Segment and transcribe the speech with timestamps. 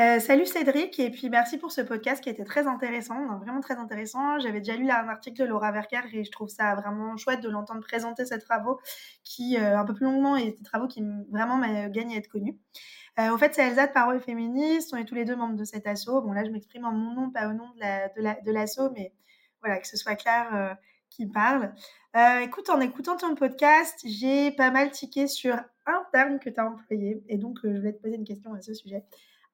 [0.00, 3.76] Euh, salut Cédric, et puis merci pour ce podcast qui était très intéressant, vraiment très
[3.76, 4.38] intéressant.
[4.38, 7.50] J'avais déjà lu un article de Laura Verker et je trouve ça vraiment chouette de
[7.50, 8.80] l'entendre présenter ces travaux
[9.22, 12.58] qui, euh, un peu plus longuement, et des travaux qui vraiment gagnent à être connus.
[13.20, 15.64] Euh, au fait, c'est Elsa de Parole Féministe, on est tous les deux membres de
[15.64, 16.06] cet asso.
[16.06, 19.12] Bon, là, je m'exprime en mon nom, pas au nom de l'asso, mais
[19.60, 20.78] voilà, que ce soit clair
[21.10, 21.74] qui parle.
[22.40, 26.66] écoute, en écoutant ton podcast, j'ai pas mal tiqué sur un terme que tu as
[26.66, 29.04] employé, et donc je vais te poser une question à ce sujet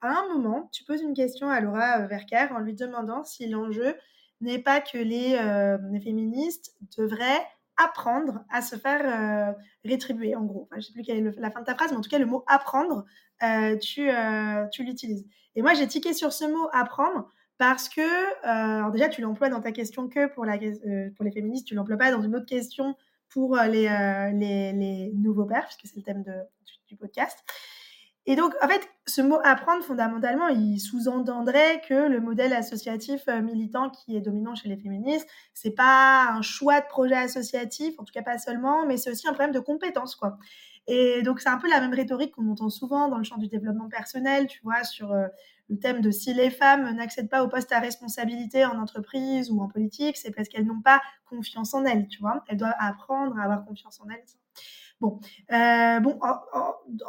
[0.00, 3.94] à un moment, tu poses une question à Laura Verker en lui demandant si l'enjeu
[4.40, 7.44] n'est pas que les, euh, féministes devraient
[7.76, 9.52] apprendre à se faire euh,
[9.84, 10.68] rétribuer, en gros.
[10.72, 12.18] je ne sais plus quelle est la fin de ta phrase, mais en tout cas,
[12.18, 13.04] le mot apprendre,
[13.42, 14.08] euh, tu,
[14.72, 15.26] tu l'utilises.
[15.54, 19.72] Et moi, j'ai tiqué sur ce mot apprendre parce que, déjà, tu l'emploies dans ta
[19.72, 22.96] question que pour, les féministes, tu l'emploies pas dans une autre question
[23.28, 23.88] pour les,
[24.34, 26.34] les, les nouveaux pères, puisque c'est le thème de,
[26.86, 27.44] du podcast.
[28.30, 33.40] Et donc, en fait, ce mot apprendre, fondamentalement, il sous-entendrait que le modèle associatif euh,
[33.40, 38.04] militant qui est dominant chez les féministes, c'est pas un choix de projet associatif, en
[38.04, 40.36] tout cas pas seulement, mais c'est aussi un problème de compétences, quoi.
[40.86, 43.48] Et donc, c'est un peu la même rhétorique qu'on entend souvent dans le champ du
[43.48, 45.26] développement personnel, tu vois, sur euh,
[45.70, 49.62] le thème de si les femmes n'accèdent pas au poste à responsabilité en entreprise ou
[49.62, 51.00] en politique, c'est parce qu'elles n'ont pas
[51.30, 52.44] confiance en elles, tu vois.
[52.48, 54.24] Elles doivent apprendre à avoir confiance en elles.
[55.00, 55.20] Bon,
[55.52, 56.18] euh, bon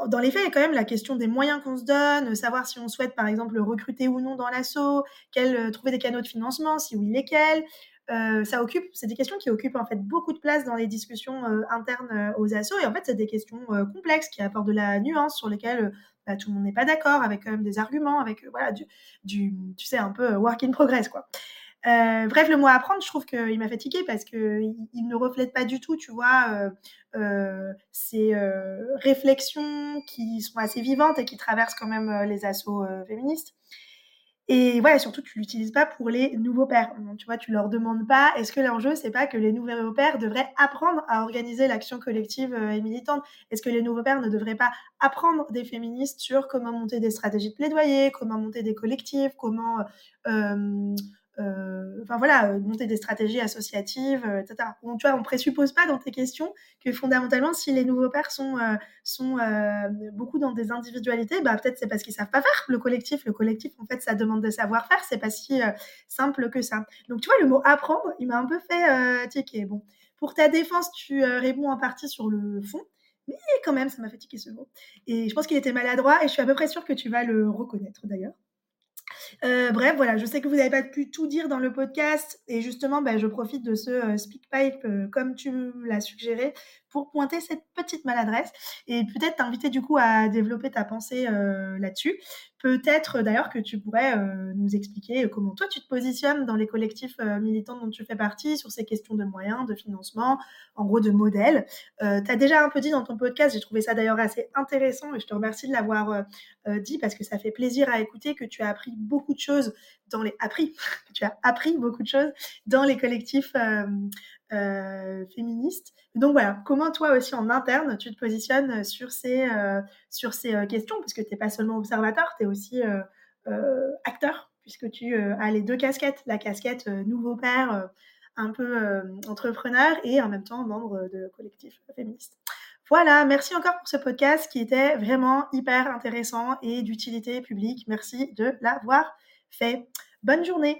[0.07, 2.35] dans les faits, il y a quand même la question des moyens qu'on se donne,
[2.35, 5.03] savoir si on souhaite, par exemple, recruter ou non dans l'assaut,
[5.37, 7.63] euh, trouver des canaux de financement, si oui, lesquels.
[8.11, 10.87] Euh, ça occupe, c'est des questions qui occupent en fait beaucoup de place dans les
[10.87, 13.59] discussions internes aux assos et en fait c'est des questions
[13.93, 15.93] complexes qui apportent de la nuance sur lesquelles
[16.25, 18.85] bah, tout le monde n'est pas d'accord, avec quand même des arguments, avec voilà du,
[19.25, 21.27] du, tu sais un peu work in progress quoi.
[21.87, 25.53] Euh, bref, le mot apprendre, je trouve qu'il m'a fatigué parce qu'il il ne reflète
[25.53, 26.69] pas du tout, tu vois, euh,
[27.15, 28.33] euh, ces
[28.95, 33.55] réflexions qui sont assez vivantes et qui traversent quand même les assauts féministes.
[34.51, 36.91] Et voilà, surtout, tu l'utilises pas pour les nouveaux pères.
[37.19, 40.17] tu vois, tu leur demandes pas, est-ce que l'enjeu, c'est pas que les nouveaux pères
[40.17, 43.23] devraient apprendre à organiser l'action collective et militante?
[43.51, 47.11] Est-ce que les nouveaux pères ne devraient pas apprendre des féministes sur comment monter des
[47.11, 49.85] stratégies de plaidoyer, comment monter des collectifs, comment
[52.03, 54.69] enfin voilà, euh, monter des stratégies associatives, euh, etc.
[54.83, 58.31] On, tu vois, on présuppose pas dans tes questions que fondamentalement, si les nouveaux pères
[58.31, 58.57] sont,
[60.13, 63.25] beaucoup dans des individualités, bah, peut-être c'est parce qu'ils savent pas faire le collectif.
[63.25, 65.61] Le collectif, en fait, ça demande de savoir-faire, c'est pas si
[66.07, 66.85] simple que ça.
[67.07, 69.65] Donc, tu vois, le mot apprendre, il m'a un peu fait tiquer.
[69.65, 69.83] Bon,
[70.17, 72.81] pour ta défense, tu réponds en partie sur le fond.
[73.27, 74.67] Mais quand même, ça m'a fait tiquer ce mot.
[75.05, 77.09] Et je pense qu'il était maladroit et je suis à peu près sûre que tu
[77.09, 78.33] vas le reconnaître d'ailleurs.
[79.45, 82.41] Euh, bref, voilà, je sais que vous n'avez pas pu tout dire dans le podcast
[82.47, 85.51] et justement, ben, je profite de ce euh, SpeakPipe, euh, comme tu
[85.85, 86.53] l'as suggéré,
[86.89, 88.51] pour pointer cette petite maladresse
[88.87, 91.27] et peut-être t'inviter du coup à développer ta pensée
[91.79, 92.19] là-dessus.
[92.59, 94.17] Peut-être d'ailleurs que tu pourrais
[94.55, 98.57] nous expliquer comment toi tu te positionnes dans les collectifs militants dont tu fais partie
[98.57, 100.37] sur ces questions de moyens, de financement,
[100.75, 101.65] en gros de modèles.
[101.99, 105.15] tu as déjà un peu dit dans ton podcast, j'ai trouvé ça d'ailleurs assez intéressant
[105.15, 106.25] et je te remercie de l'avoir
[106.81, 109.73] dit parce que ça fait plaisir à écouter que tu as appris beaucoup de choses
[110.09, 110.75] dans les appris,
[111.13, 112.31] tu as appris beaucoup de choses
[112.65, 113.53] dans les collectifs
[114.51, 115.93] euh, féministes.
[116.15, 120.55] Donc voilà, comment toi aussi en interne tu te positionnes sur ces, euh, sur ces
[120.55, 122.81] euh, questions, parce que tu n'es pas seulement observateur, tu es aussi
[124.03, 127.89] acteur, puisque tu as les deux casquettes, la casquette nouveau père
[128.35, 132.37] un peu entrepreneur et en même temps membre de collectif féministe.
[132.89, 137.85] Voilà, merci encore pour ce podcast qui était vraiment hyper intéressant et d'utilité publique.
[137.87, 139.15] Merci de l'avoir
[139.49, 139.87] fait.
[140.23, 140.79] Bonne journée.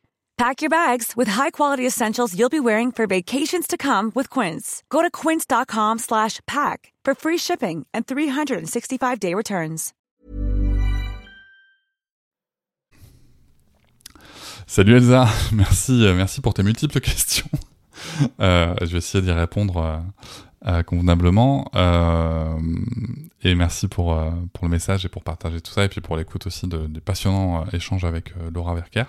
[0.41, 4.81] Pack your bags with high-quality essentials you'll be wearing for vacations to come with Quince.
[4.89, 9.93] Go to quince.com/pack for free shipping and 365-day returns.
[14.65, 17.51] Salut Elsa, merci euh, merci pour tes multiples questions.
[18.39, 19.99] Euh, je vais essayer d'y répondre euh,
[20.65, 21.69] euh, convenablement.
[21.75, 22.57] Euh,
[23.43, 26.17] et merci pour, euh, pour le message et pour partager tout ça, et puis pour
[26.17, 29.05] l'écoute aussi de, des passionnants échanges avec Laura Verker.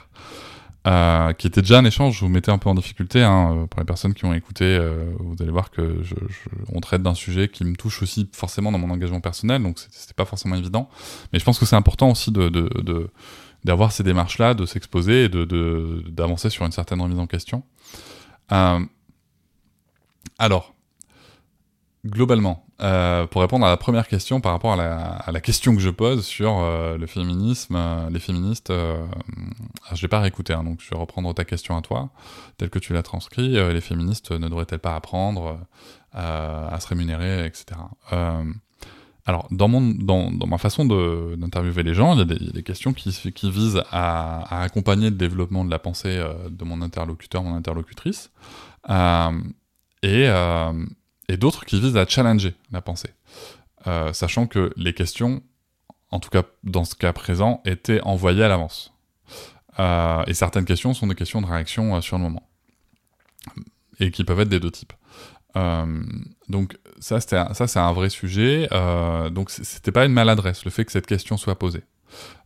[0.84, 3.79] Euh, qui était déjà un échange, je vous mettais un peu en difficulté, hein, pour
[3.79, 7.14] les personnes qui ont écouté, euh, vous allez voir que je, je, on traite d'un
[7.14, 10.88] sujet qui me touche aussi forcément dans mon engagement personnel, donc c'était pas forcément évident,
[11.32, 13.11] mais je pense que c'est important aussi de, de, de
[13.64, 17.62] d'avoir ces démarches-là, de s'exposer et de, d'avancer sur une certaine remise en question.
[18.50, 18.81] Euh,
[20.38, 20.75] alors,
[22.05, 25.91] globalement, euh, pour répondre à la première question par rapport à la, question que je
[25.91, 29.07] pose sur euh, le féminisme, euh, les féministes, euh,
[29.93, 32.11] je vais pas réécouter, hein, donc je vais reprendre ta question à toi,
[32.59, 33.51] telle que tu l'as transcrit.
[33.51, 35.59] Les féministes ne devraient-elles pas apprendre
[36.13, 37.81] à se rémunérer, etc.
[39.25, 42.47] alors, dans, mon, dans, dans ma façon d'interviewer les gens, il y, a des, il
[42.47, 46.23] y, a des questions qui, qui visent à, à, accompagner le développement de la pensée
[46.51, 48.31] de mon interlocuteur, mon interlocutrice,
[50.03, 50.29] et
[51.32, 53.14] et d'autres qui visent à challenger la pensée.
[53.87, 55.43] Euh, sachant que les questions,
[56.11, 58.93] en tout cas dans ce cas présent, étaient envoyées à l'avance.
[59.79, 62.46] Euh, et certaines questions sont des questions de réaction euh, sur le moment.
[63.99, 64.93] Et qui peuvent être des deux types.
[66.49, 68.69] Donc ça, c'est un vrai sujet.
[69.31, 71.82] Donc c'était pas une maladresse, le fait que cette question soit posée.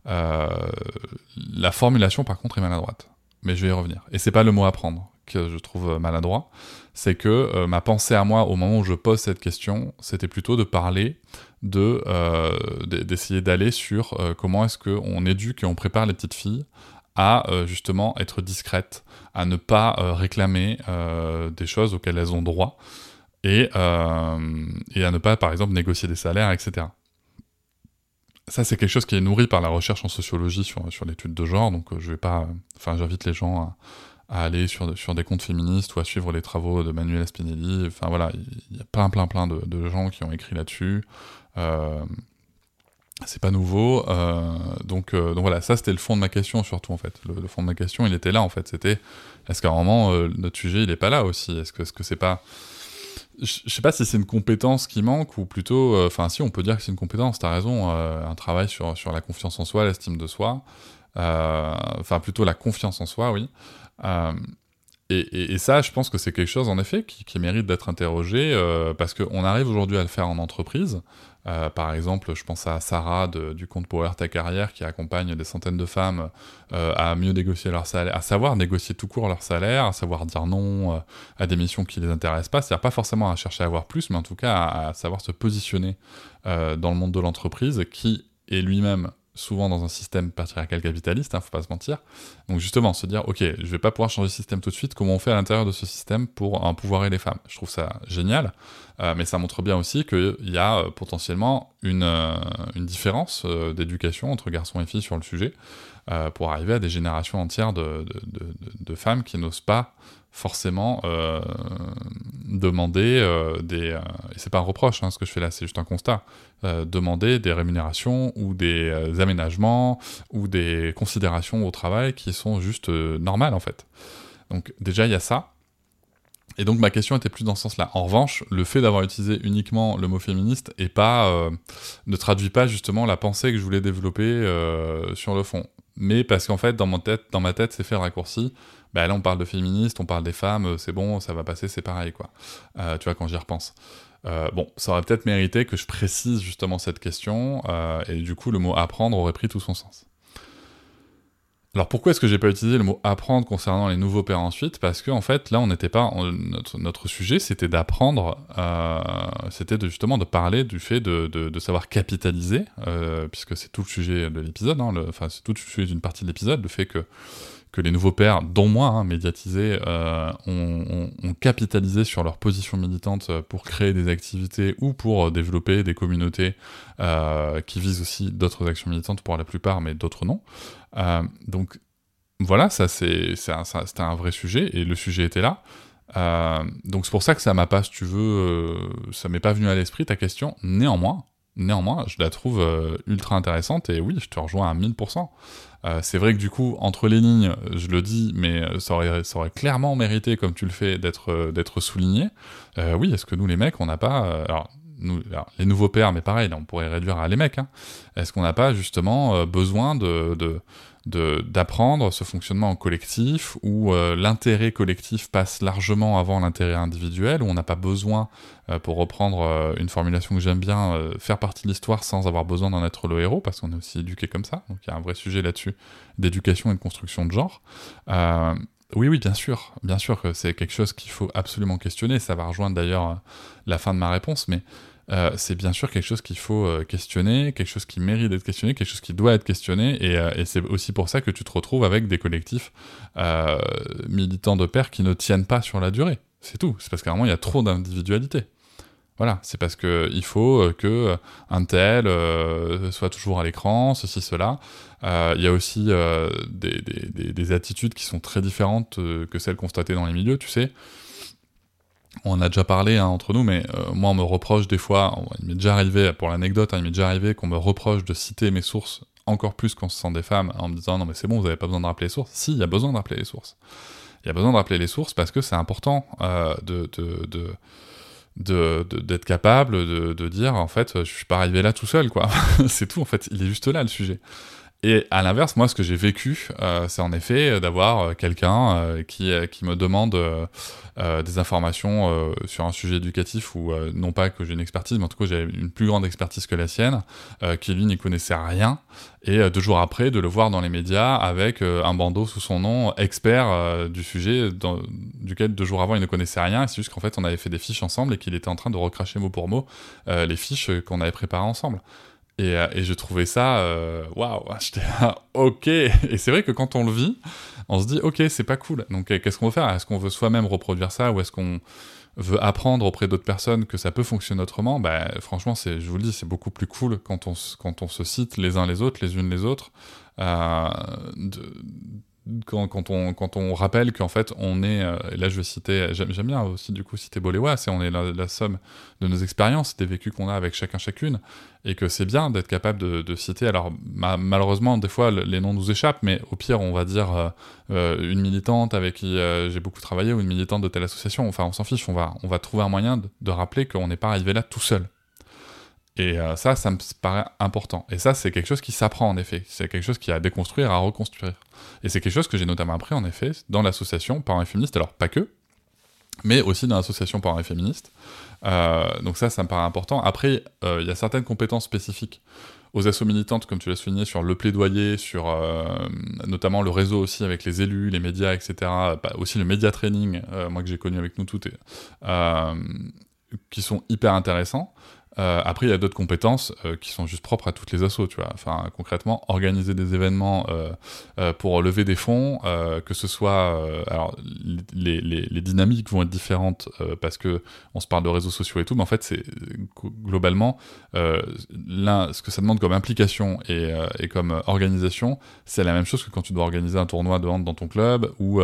[0.05, 3.09] La formulation, par contre, est maladroite.
[3.43, 4.05] Mais je vais y revenir.
[4.11, 6.49] Et c'est pas le mot à prendre que je trouve maladroit,
[6.97, 10.27] c'est que euh, ma pensée à moi au moment où je pose cette question, c'était
[10.27, 11.21] plutôt de parler
[11.61, 12.57] de euh,
[12.87, 16.65] d'essayer d'aller sur euh, comment est-ce qu'on éduque et on prépare les petites filles
[17.15, 19.03] à justement être discrètes,
[19.33, 20.77] à ne pas réclamer
[21.55, 22.77] des choses auxquelles elles ont droit
[23.43, 26.85] et, à ne pas par exemple négocier des salaires, etc.
[28.47, 31.33] Ça, c'est quelque chose qui est nourri par la recherche en sociologie sur, sur l'étude
[31.33, 32.47] de genre, donc je vais pas.
[32.75, 33.75] Enfin, j'invite les gens
[34.29, 37.89] à, aller sur, des comptes féministes ou à suivre les travaux de Manuel Spinelli.
[38.01, 38.31] Voilà,
[38.71, 41.03] il y a plein plein plein de, gens qui ont écrit là-dessus.
[41.57, 42.03] Euh,
[43.25, 44.07] c'est pas nouveau.
[44.09, 47.19] Euh, donc, euh, donc voilà, ça c'était le fond de ma question surtout en fait.
[47.25, 48.67] Le, fond de ma question, il était là en fait.
[48.67, 48.99] C'était
[49.49, 51.57] est-ce qu'à un moment notre sujet il est pas là aussi?
[51.57, 52.43] Est-ce que est-ce que c'est pas
[53.39, 56.63] je sais pas si c'est une compétence qui manque ou plutôt, enfin si on peut
[56.63, 57.37] dire que c'est une compétence.
[57.37, 60.63] T'as raison, un travail sur sur la confiance en soi, l'estime de soi.
[61.15, 63.49] Enfin plutôt la confiance en soi, oui.
[64.03, 64.33] Euh,
[65.09, 68.93] et, ça, je pense que c'est quelque chose, en effet, qui, mérite d'être interrogé, euh,
[68.93, 71.01] parce qu'on arrive aujourd'hui à le faire en entreprise.
[71.47, 75.43] Euh, par exemple, je pense à Sarah du compte Power Ta Carrière, qui accompagne des
[75.45, 76.29] centaines de femmes
[76.73, 80.25] euh, à mieux négocier leur salaire, à savoir négocier tout court leur salaire, à savoir
[80.25, 81.01] dire non
[81.37, 84.09] à des missions qui les intéressent pas, c'est-à-dire pas forcément à chercher à avoir plus,
[84.09, 85.95] mais en tout cas à, savoir se positionner
[86.43, 91.39] dans le monde de l'entreprise, qui est lui-même souvent dans un système patriarcal capitaliste, hein,
[91.39, 91.99] faut pas se mentir.
[92.49, 94.93] Donc justement, se dire, ok, je vais pas pouvoir changer le système tout de suite,
[94.93, 97.39] comment on fait à l'intérieur de ce système pour empouvoirer les femmes?
[97.47, 98.53] Je trouve ça génial,
[98.99, 102.33] euh, mais ça montre bien aussi qu'il y a euh, potentiellement une, euh,
[102.75, 105.53] différence d'éducation entre garçons et filles sur le sujet,
[106.35, 108.05] pour arriver à des générations entières de,
[108.95, 109.93] femmes qui n'osent pas
[110.31, 111.01] forcément
[112.45, 113.19] demander
[113.61, 115.83] des et c'est pas un reproche hein, ce que je fais là c'est juste un
[115.83, 116.23] constat
[116.63, 119.99] demander des rémunérations ou des aménagements
[120.31, 123.85] ou des considérations au travail qui sont juste normales en fait.
[124.49, 125.51] Donc déjà il y a ça
[126.57, 127.91] et donc ma question était plus dans ce sens-là.
[127.93, 131.51] En revanche, le fait d'avoir utilisé uniquement le mot féministe et pas euh,
[132.07, 135.65] ne traduit pas justement la pensée que je voulais développer euh, sur le fond.
[135.97, 138.53] Mais parce qu'en fait, dans mon tête, dans ma tête, c'est fait raccourci.
[138.93, 141.67] Bah là, on parle de féministes, on parle des femmes, c'est bon, ça va passer,
[141.67, 142.29] c'est pareil, quoi.
[142.79, 143.75] Euh, tu vois, quand j'y repense.
[144.25, 148.35] Euh, bon, ça aurait peut-être mérité que je précise justement cette question, euh, et du
[148.35, 150.06] coup, le mot apprendre aurait pris tout son sens.
[151.75, 154.79] Alors pourquoi est-ce que j'ai pas utilisé le mot apprendre concernant les nouveaux pères ensuite?
[154.79, 156.11] Parce que en fait là on n'était pas
[156.77, 158.99] notre, sujet c'était d'apprendre, euh,
[159.51, 164.29] c'était justement de parler du fait de savoir capitaliser, euh, puisque c'est tout le sujet
[164.29, 167.05] de l'épisode, hein, enfin c'est tout le sujet d'une partie de l'épisode, le fait que
[167.71, 172.77] que les nouveaux pères, dont moi, hein, médiatisés, euh, ont, ont, capitalisé sur leur position
[172.77, 176.55] militante pour créer des activités ou pour développer des communautés
[176.99, 180.41] euh, qui visent aussi d'autres actions militantes pour la plupart, mais d'autres non.
[180.95, 181.79] Euh, donc
[182.39, 185.63] voilà, ça c'est c'était un vrai sujet et le sujet était là.
[186.15, 189.39] Euh, donc c'est pour ça que ça m'a pas, si tu veux, euh, ça m'est
[189.39, 190.55] pas venu à l'esprit ta question.
[190.63, 191.23] Néanmoins,
[191.57, 192.63] néanmoins, je la trouve
[193.07, 195.27] ultra intéressante et oui, je te rejoins à 1000%.
[196.01, 199.39] c'est vrai que du coup, entre les lignes, je le dis, mais ça aurait, ça
[199.39, 202.29] aurait clairement mérité, comme tu le fais, d'être souligné.
[202.77, 205.21] oui, est-ce que nous les mecs, on n'a pas, alors nous,
[205.59, 207.57] les nouveaux pères, mais pareil, on pourrait réduire à les mecs.
[207.57, 207.67] Hein.
[208.15, 210.61] Est-ce qu'on n'a pas justement euh, besoin de,
[211.07, 217.45] d'apprendre ce fonctionnement en collectif où euh, l'intérêt collectif passe largement avant l'intérêt individuel, où
[217.45, 218.29] on n'a pas besoin,
[218.69, 222.69] euh, pour reprendre une formulation que j'aime bien, faire partie de l'histoire sans avoir besoin
[222.69, 224.63] d'en être le héros, parce qu'on est aussi éduqué comme ça.
[224.69, 225.75] Donc il y a un vrai sujet là-dessus
[226.17, 227.61] d'éducation et de construction de genre.
[228.95, 229.73] Oui, oui, bien sûr.
[229.83, 232.19] Bien sûr que c'est quelque chose qu'il faut absolument questionner.
[232.19, 233.15] Ça va rejoindre d'ailleurs euh,
[233.65, 234.61] la fin de ma réponse, mais
[235.11, 238.43] euh, c'est bien sûr quelque chose qu'il faut euh, questionner, quelque chose qui mérite d'être
[238.43, 241.51] questionné, quelque chose qui doit être questionné, et, c'est aussi pour ça que tu te
[241.51, 242.71] retrouves avec des collectifs
[244.07, 246.19] militants de pair qui ne tiennent pas sur la durée.
[246.41, 246.75] C'est tout.
[246.79, 248.45] C'est parce qu'à un moment, il y a trop d'individualité.
[249.17, 251.17] Voilà, c'est parce que il faut euh, que euh,
[251.49, 254.59] un tel euh, soit toujours à l'écran, ceci, cela.
[255.03, 255.89] Il y a aussi
[256.49, 260.71] des, attitudes qui sont très différentes que celles constatées dans les milieux, tu sais.
[262.25, 265.47] On a déjà parlé hein, entre nous, mais moi on me reproche des fois, il
[265.47, 268.51] m'est déjà arrivé, pour l'anecdote, hein, il m'est déjà arrivé qu'on me reproche de citer
[268.51, 271.27] mes sources encore plus quand ce sont des femmes, en me disant non mais c'est
[271.27, 272.31] bon, vous n'avez pas besoin de rappeler les sources.
[272.33, 273.57] Si, il y a besoin de rappeler les sources.
[274.23, 276.07] Il y a besoin de rappeler les sources parce que c'est important
[276.63, 276.89] de,
[278.37, 282.09] de, d'être capable de, de, dire en fait je suis pas arrivé là tout seul
[282.09, 282.29] quoi
[282.67, 284.19] c'est tout en fait il est juste là le sujet
[284.83, 288.75] et à l'inverse moi ce que j'ai vécu euh, c'est en effet d'avoir euh, quelqu'un
[288.75, 290.15] euh, qui, qui me demande
[290.97, 295.07] des informations sur un sujet éducatif ou non pas que j'ai une expertise mais en
[295.07, 297.03] tout cas j'ai une plus grande expertise que la sienne
[297.61, 298.79] qui lui n'y connaissait rien.
[299.21, 302.59] Et deux jours après de le voir dans les médias avec un bandeau sous son
[302.59, 304.49] nom expert du sujet
[305.21, 306.65] duquel deux jours avant il ne connaissait rien.
[306.65, 308.71] C'est juste qu'en fait on avait fait des fiches ensemble et qu'il était en train
[308.71, 309.67] de recracher mot pour mot
[310.07, 311.79] les fiches qu'on avait préparées ensemble
[312.37, 315.67] et, euh, et je trouvais ça, euh, waouh, wow, j'étais là, ok.
[315.67, 317.17] Et c'est vrai que quand on le vit,
[317.67, 318.85] on se dit, ok, c'est pas cool.
[318.89, 319.69] Donc euh, qu'est-ce qu'on veut faire?
[319.69, 321.59] Est-ce qu'on veut soi-même reproduire ça ou est-ce qu'on
[322.15, 324.79] veut apprendre auprès d'autres personnes que ça peut fonctionner autrement?
[324.79, 327.87] Bah, Franchement, c'est, je vous le dis, c'est beaucoup plus cool quand on, quand on
[327.87, 329.71] se cite les uns les autres, les unes les autres,
[330.19, 330.69] euh,
[331.15, 331.53] de,
[332.45, 336.71] quand, on, rappelle qu'en fait on est, euh, là je vais citer, j'aime bien aussi
[336.71, 338.57] du coup citer Boléwa, c'est on est la, somme
[339.01, 341.19] de nos expériences, des vécus qu'on a avec chacun chacune,
[341.65, 345.71] et que c'est bien d'être capable de, citer, alors malheureusement des fois les noms nous
[345.71, 347.29] échappent, mais au pire on va dire euh,
[347.71, 349.17] euh, une militante avec qui
[349.49, 352.13] j'ai beaucoup travaillé, ou une militante de telle association, enfin on s'en fiche, on va,
[352.23, 354.87] on va trouver un moyen de, de rappeler qu'on n'est pas arrivé là tout seul.
[355.97, 357.87] Et ça, ça me paraît important.
[357.89, 359.43] Et ça, c'est quelque chose qui s'apprend en effet.
[359.47, 361.33] C'est quelque chose qui a à déconstruire, à reconstruire.
[361.83, 364.75] Et c'est quelque chose que j'ai notamment appris, en effet, dans l'association Parents et Féministes,
[364.75, 365.29] alors pas que,
[366.23, 367.91] mais aussi dans l'association Parents et Féministes.
[368.45, 370.01] Euh, donc ça, ça me paraît important.
[370.01, 372.21] Après, euh, il y a certaines compétences spécifiques
[372.73, 375.65] aux assos militantes, comme tu l'as souligné, sur le plaidoyer, sur euh,
[376.27, 378.53] notamment le réseau aussi avec les élus, les médias, etc.
[378.61, 381.47] Bah, aussi le média training, moi que j'ai connu avec nous toutes,
[383.49, 384.73] qui sont hyper intéressants.
[385.19, 387.83] Euh, après, il y a d'autres compétences euh, qui sont juste propres à toutes les
[387.83, 388.29] assos, tu vois.
[388.33, 392.39] Enfin, concrètement, organiser des événements euh, pour lever des fonds,
[392.85, 394.15] que ce soit, alors,
[394.73, 396.69] les, les, dynamiques vont être différentes
[397.01, 397.41] parce que
[397.73, 399.23] on se parle de réseaux sociaux et tout, mais en fait, c'est
[400.03, 400.57] globalement
[400.93, 406.09] là, ce que ça demande comme implication et, comme organisation, c'est la même chose que
[406.09, 408.41] quand tu dois organiser un tournoi de hand dans ton club ou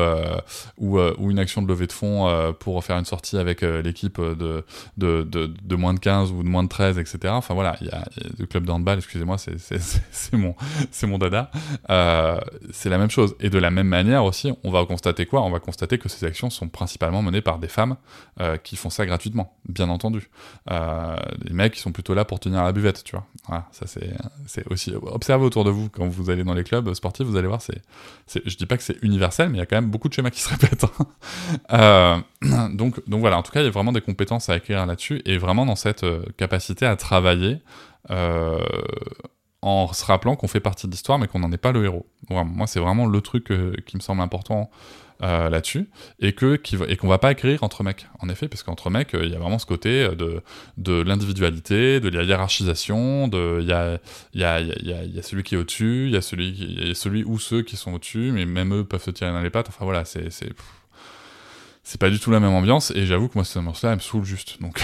[0.77, 4.63] ou, ou une action de levée de fonds pour faire une sortie avec l'équipe de,
[4.97, 7.19] de, de, de moins de 15 ou de moins 13, etc.
[7.29, 8.03] Enfin voilà, il y, a
[8.37, 10.55] le club de handball, excusez-moi, c'est mon,
[11.03, 11.51] mon dada.
[11.89, 12.39] Euh,
[12.71, 13.35] c'est la même chose.
[13.39, 15.41] Et de la même manière aussi, on va constater quoi?
[15.41, 17.97] On va constater que ces actions sont principalement menées par des femmes
[18.39, 20.29] euh, qui font ça gratuitement, bien entendu.
[20.71, 23.67] Euh, les mecs, qui sont plutôt là pour tenir la buvette, tu vois.
[23.71, 23.85] Ça
[24.45, 24.93] c'est aussi...
[24.95, 27.81] Observez autour de vous, quand vous allez dans les clubs sportifs, vous allez voir, c'est
[28.45, 30.29] je dis pas que c'est universel, mais il y a quand même beaucoup de schémas
[30.29, 30.85] qui se répètent.
[31.69, 32.23] Hein.
[32.73, 35.21] donc, donc voilà, en tout cas, il y a vraiment des compétences à acquérir là-dessus,
[35.25, 36.05] et vraiment dans cette
[36.37, 36.52] capacité
[36.85, 37.59] à travailler
[38.11, 38.59] euh,
[39.61, 42.05] en se rappelant qu'on fait partie de l'histoire, mais qu'on n'en est pas le héros.
[42.29, 44.69] moi, c'est vraiment le truc euh, qui me semble important
[45.21, 48.89] euh, là-dessus, et que et qu'on va pas écrire entre mecs, en effet, parce qu'entre
[48.89, 55.21] mecs, il y a vraiment ce côté de, l'individualité, de la hiérarchisation, il y a,
[55.21, 58.43] celui qui est au-dessus, il y a celui, qui, ou ceux qui sont au-dessus, mais
[58.45, 59.69] même eux peuvent se tirer dans les pattes.
[59.69, 63.95] Enfin voilà, c'est pas du tout la même ambiance, et j'avoue que moi, ambiance-là, elle
[63.95, 64.61] me saoule juste.
[64.61, 64.81] Donc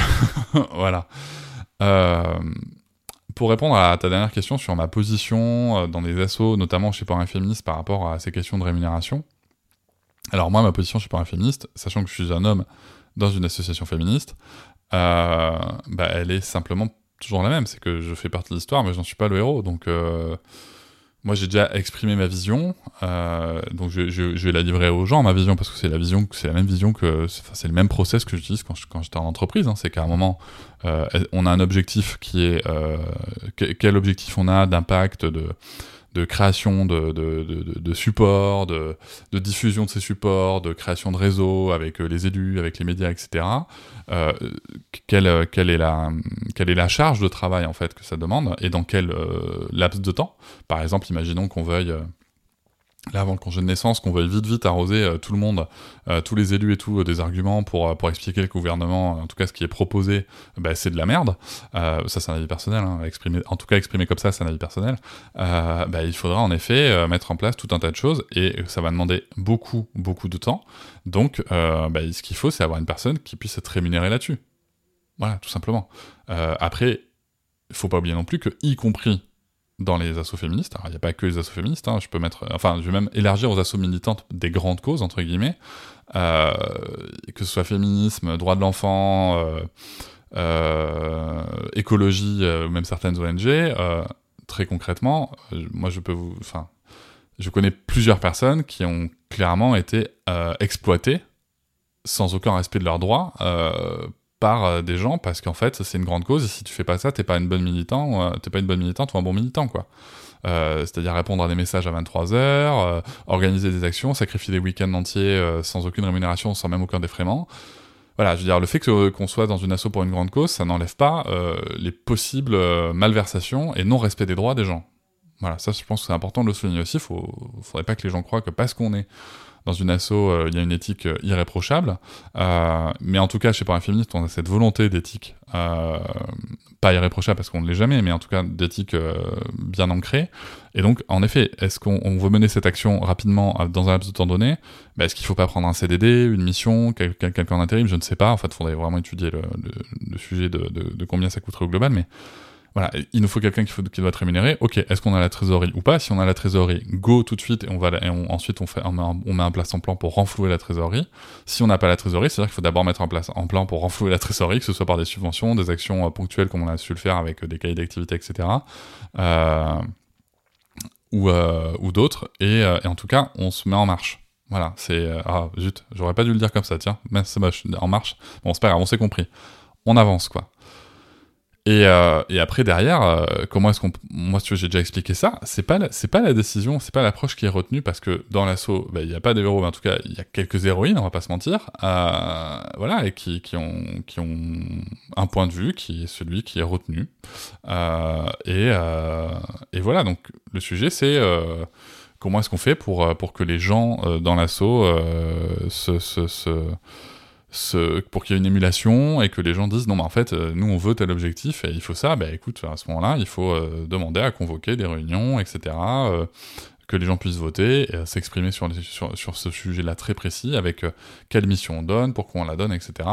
[0.74, 1.10] voilà.
[1.82, 2.40] Euh,
[3.36, 7.06] pour répondre à ta dernière question sur ma position euh, dans des assos, notamment chez
[7.06, 9.24] Parents Féministes par rapport à ces questions de rémunération,
[10.32, 12.66] alors moi, ma position chez Parents Féministes, sachant que je suis un homme
[13.18, 14.36] dans une association féministe,
[14.94, 15.58] euh,
[15.88, 16.88] bah, elle est simplement
[17.20, 17.66] toujours la même.
[17.66, 19.62] C'est que je fais partie de l'histoire, mais je n'en suis pas le héros.
[19.62, 19.88] Donc
[21.26, 25.06] moi, j'ai déjà exprimé ma vision, euh, donc je, je, je, vais la livrer aux
[25.06, 27.74] gens, ma vision, parce que c'est la vision, c'est la même vision que, c'est le
[27.74, 29.68] même process que j'utilise quand, quand j'étais en entreprise.
[29.68, 29.74] Hein.
[29.76, 30.40] c'est qu'à un moment,
[30.86, 32.98] euh, on a un objectif qui est euh,
[33.58, 35.44] quel objectif on a d'impact de
[36.14, 38.98] de création de, de, de, de supports, de,
[39.32, 42.86] de, diffusion de ces supports, de création de réseaux avec euh, les élus, avec les
[42.86, 43.46] médias, etc.
[44.12, 44.34] Euh,
[45.08, 46.12] quelle, quelle, est la,
[46.56, 49.68] quelle est la charge de travail en fait que ça demande et dans quel euh,
[49.72, 50.36] laps de temps?
[50.68, 51.94] Par exemple, imaginons qu'on veuille
[53.14, 55.68] là avant le congé de naissance, qu'on veuille vite vite arroser euh, tout le monde,
[56.08, 59.28] euh, tous les élus et tout, euh, des arguments pour, pour expliquer le gouvernement, en
[59.28, 60.26] tout cas ce qui est proposé,
[60.58, 61.36] bah, c'est de la merde.
[61.74, 63.00] ça c'est un avis personnel, hein,
[63.48, 64.98] en tout cas exprimé comme ça c'est un avis personnel.
[65.36, 68.82] Bah, il faudra en effet mettre en place tout un tas de choses et ça
[68.82, 70.64] va demander beaucoup beaucoup de temps.
[71.06, 74.38] Donc bah, ce qu'il faut c'est avoir une personne qui puisse être rémunérée là-dessus.
[75.18, 75.90] Voilà, tout simplement.
[76.28, 77.02] après,
[77.70, 79.22] il faut pas oublier non plus que, y compris
[79.80, 80.76] dans les assauts féministes.
[80.76, 82.86] Alors, il n'y a pas que les assauts féministes, hein, je peux mettre, enfin, je
[82.86, 85.58] vais même élargir aux assauts militantes des grandes causes, entre guillemets,
[86.16, 86.54] euh,
[87.36, 89.62] que ce soit féminisme, droit de l'enfant, euh,
[90.36, 91.44] euh,
[91.74, 93.74] écologie, ou même certaines ONG,
[94.48, 95.32] très concrètement,
[95.72, 96.70] moi je peux vous, enfin,
[97.38, 100.08] je connais plusieurs personnes qui ont clairement été
[100.60, 101.22] exploitées
[102.06, 103.34] sans aucun respect de leurs droits
[104.40, 106.84] par euh, des gens parce qu'en fait c'est une grande cause et si tu fais
[106.84, 109.34] pas ça t'es pas une bonne euh, t'es pas une bonne militante ou un bon
[109.34, 109.88] militant quoi.
[110.48, 114.94] Euh, c'est-à-dire répondre à des messages à 23 heures organiser des actions sacrifier des week-ends
[114.94, 117.48] entiers sans aucune rémunération sans même aucun défraiement.
[118.18, 120.52] Voilà je veux dire le fait qu'on soit dans une asso pour une grande cause
[120.52, 121.26] ça n'enlève pas
[121.78, 122.58] les possibles
[122.94, 124.86] malversations et non respect des droits des gens.
[125.42, 127.00] Voilà ça je pense que c'est important de le souligner aussi.
[127.00, 127.30] Faut
[127.62, 129.08] faudrait pas que les gens croient que parce qu'on est
[129.70, 131.98] dans une asso, euh, il y a une éthique euh, irréprochable.
[132.36, 135.36] Euh, mais en tout cas, chez Parents Féministes, on a cette volonté d'éthique,
[136.82, 138.96] pas irréprochable parce qu'on ne l'est jamais, mais en tout cas d'éthique
[139.58, 140.30] bien ancrée.
[140.74, 144.14] Et donc, en effet, est-ce qu'on veut mener cette action rapidement dans un laps de
[144.14, 144.56] temps donné?
[144.96, 147.96] Bah, Est-ce qu'il ne faut pas prendre un CDD, une mission, quelqu'un en intérim Je
[147.96, 148.32] ne sais pas.
[148.32, 151.92] En fait, il faudrait vraiment étudier le, sujet de, de, combien ça coûterait au global,
[151.92, 152.06] mais
[152.80, 154.56] voilà, il nous faut quelqu'un qui, qui, doit être rémunéré.
[154.62, 156.00] Ok, est-ce qu'on a la trésorerie ou pas?
[156.00, 157.92] Si on a la trésorerie, go tout de suite et on va
[158.30, 161.06] ensuite on fait on met, un, on un place en plan pour renflouer la trésorerie.
[161.46, 163.66] Si on n'a pas la trésorerie, c'est-à-dire qu'il faut d'abord mettre en place en plan
[163.66, 166.64] pour renflouer la trésorerie, que ce soit par des subventions, des actions euh, ponctuelles comme
[166.64, 168.48] on a su le faire avec euh, des cahiers d'activité, etc.
[169.18, 169.76] Euh,
[171.12, 172.32] ou, d'autres.
[172.40, 174.26] Et, et, en tout cas, on se met en marche.
[174.50, 176.78] Voilà, c'est ah zut, j'aurais pas dû le dire comme ça.
[176.78, 178.16] Tiens, mais c'est moche, en marche.
[178.46, 179.28] Bon, c'est pas grave, on s'est compris.
[179.86, 180.50] On avance quoi.
[181.70, 185.40] Et, euh, et, après derrière, euh, comment est-ce qu'on, moi tu j'ai déjà expliqué ça.
[185.44, 188.88] C'est pas pas la décision, c'est pas l'approche qui est retenue parce que dans l'assaut,
[188.92, 190.66] bah, il n'y a pas de héros, mais en tout cas il y a quelques
[190.66, 194.34] héroïnes, on va pas se mentir, euh, voilà, et qui, qui ont qui ont
[195.16, 197.08] un point de vue qui est celui qui est retenu.
[198.46, 198.72] Et
[199.72, 200.18] et voilà donc
[200.52, 201.22] le sujet c'est
[202.18, 204.88] comment est-ce qu'on fait pour pour que les gens dans l'assaut
[205.70, 206.52] se, se
[208.12, 210.34] pour qu'il y ait une émulation et que les gens disent non mais en fait
[210.34, 213.18] euh, nous on veut tel objectif et il faut ça, bah écoute à ce moment-là
[213.18, 215.76] il faut euh, demander à convoquer des réunions etc.
[215.76, 216.26] Euh,
[216.88, 218.68] que les gens puissent voter et s'exprimer sur,
[219.14, 220.84] sur, ce sujet-là très précis avec
[221.30, 223.08] quelle mission on donne, pourquoi on la donne, etc.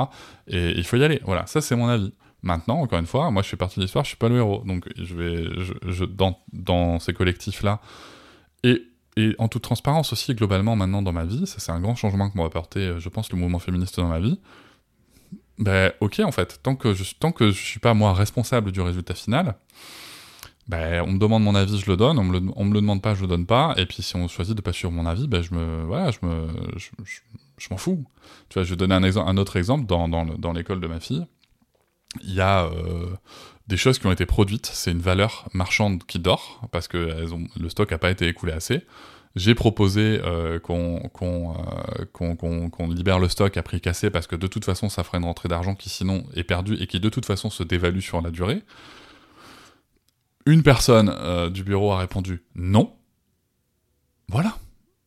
[0.49, 1.21] Et il faut y aller.
[1.27, 2.15] Voilà, ça c'est mon avis.
[2.43, 4.63] Maintenant, encore une fois, moi je fais partie de l'histoire, je suis pas le héros.
[4.65, 5.45] Donc je vais,
[5.89, 7.83] je, dans, dans ces collectifs-là,
[8.65, 8.83] et
[9.17, 12.29] et en toute transparence aussi, globalement, maintenant dans ma vie, ça c'est un grand changement
[12.31, 14.39] que m'a apporté, euh, je pense, le mouvement féministe dans ma vie.
[15.59, 18.83] Ben, ok, en fait, tant que je, tant que je suis pas moi responsable du
[18.83, 19.57] résultat final,
[20.69, 23.01] ben, on me demande mon avis, je le donne, on me, le, me le demande
[23.01, 25.29] pas, je le donne pas, et puis si on choisit de pas suivre mon avis,
[25.29, 28.05] ben, je me, voilà, je me, je, m'en fous.
[28.51, 31.01] Tu vois, je vais donner un, un autre exemple dans, dans, dans l'école de ma
[31.01, 31.25] fille.
[32.23, 33.15] Il y a euh,
[33.69, 37.27] des choses qui ont été produites, c'est une valeur marchande qui dort, parce que
[37.59, 38.85] le stock n'a pas été écoulé assez.
[39.35, 44.65] J'ai proposé euh, qu'on euh, libère le stock à prix cassé, parce que de toute
[44.65, 47.51] façon, ça ferait une rentrée d'argent qui sinon est perdue et qui de toute façon
[47.51, 48.63] se dévalue sur la durée.
[50.47, 52.95] une personne du bureau a répondu non.
[54.29, 54.57] Voilà.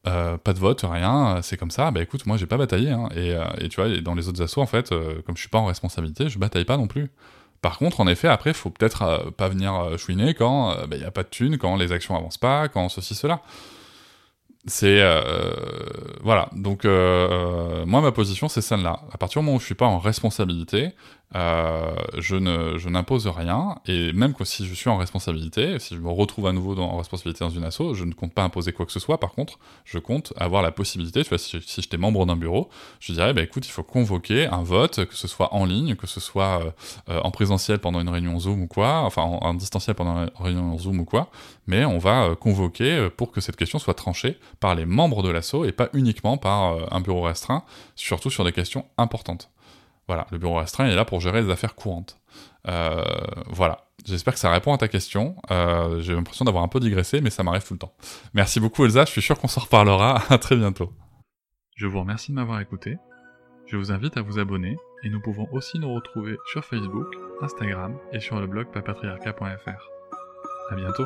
[0.04, 1.90] pas de vote, rien, c'est comme ça.
[1.92, 2.92] Bah écoute, moi j'ai pas bataillé.
[2.92, 3.10] Hein.
[3.16, 4.90] Et, et, tu vois, dans les autres assos, en fait,
[5.26, 7.10] comme je suis pas en responsabilité, je bataille pas non plus.
[7.62, 10.98] Par contre, en effet, après, faut peut-être euh, pas venir euh, chouiner quand il euh,
[10.98, 13.42] n'y bah, a pas de thunes, quand les actions avancent pas, quand ceci, cela.
[14.66, 15.02] C'est
[16.22, 16.50] voilà.
[16.52, 19.02] Donc moi, ma position, c'est celle-là.
[19.12, 20.92] À partir du moment où je suis pas en responsabilité,
[21.36, 26.48] euh, je n'impose rien et même si je suis en responsabilité, si je me retrouve
[26.48, 29.00] à nouveau en responsabilité dans une asso, je ne compte pas imposer quoi que ce
[29.00, 29.20] soit.
[29.20, 31.24] Par contre, je compte avoir la possibilité.
[31.24, 34.64] Tu vois, si, j'étais membre d'un bureau, je dirais, bah écoute, il faut convoquer un
[34.64, 36.72] vote, que ce soit en ligne, que ce soit euh,
[37.10, 40.78] euh, en présentiel pendant une réunion Zoom ou quoi, enfin en, distanciel pendant une réunion
[40.80, 41.30] Zoom ou quoi,
[41.68, 45.66] mais on va convoquer pour que cette question soit tranchée par les membres de l'asso
[45.66, 47.64] et pas uniquement par un bureau restreint,
[47.96, 49.50] surtout sur des questions importantes.
[50.10, 52.20] Voilà, le bureau restreint est là pour gérer les affaires courantes.
[52.68, 53.04] Euh,
[53.46, 55.36] voilà, j'espère que ça répond à ta question.
[55.52, 57.94] Euh, j'ai l'impression d'avoir un peu digressé, mais ça m'arrive tout le temps.
[58.34, 60.24] Merci beaucoup Elsa, je suis sûr qu'on s'en reparlera.
[60.32, 60.92] À très bientôt.
[61.76, 62.98] Je vous remercie de m'avoir écouté.
[63.68, 67.06] Je vous invite à vous abonner et nous pouvons aussi nous retrouver sur Facebook,
[67.44, 69.90] Instagram et sur le blog papatriarca.fr.
[70.72, 71.06] À bientôt.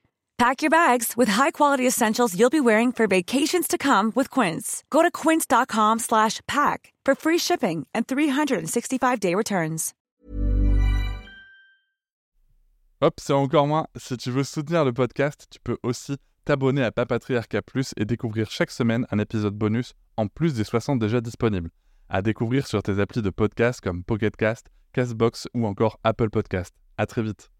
[0.41, 4.83] Pack your bags with high-quality essentials you'll be wearing for vacations to come with Quince.
[4.89, 9.93] Go to quince.com slash pack for free shipping and 365-day returns.
[13.01, 13.85] Hop, c'est encore moins.
[13.95, 18.49] Si tu veux soutenir le podcast, tu peux aussi t'abonner à Papatriarca Plus et découvrir
[18.49, 21.69] chaque semaine un épisode bonus en plus des 60 déjà disponibles.
[22.09, 26.73] À découvrir sur tes applis de podcast comme Pocketcast, Castbox ou encore Apple Podcast.
[26.97, 27.51] À très vite.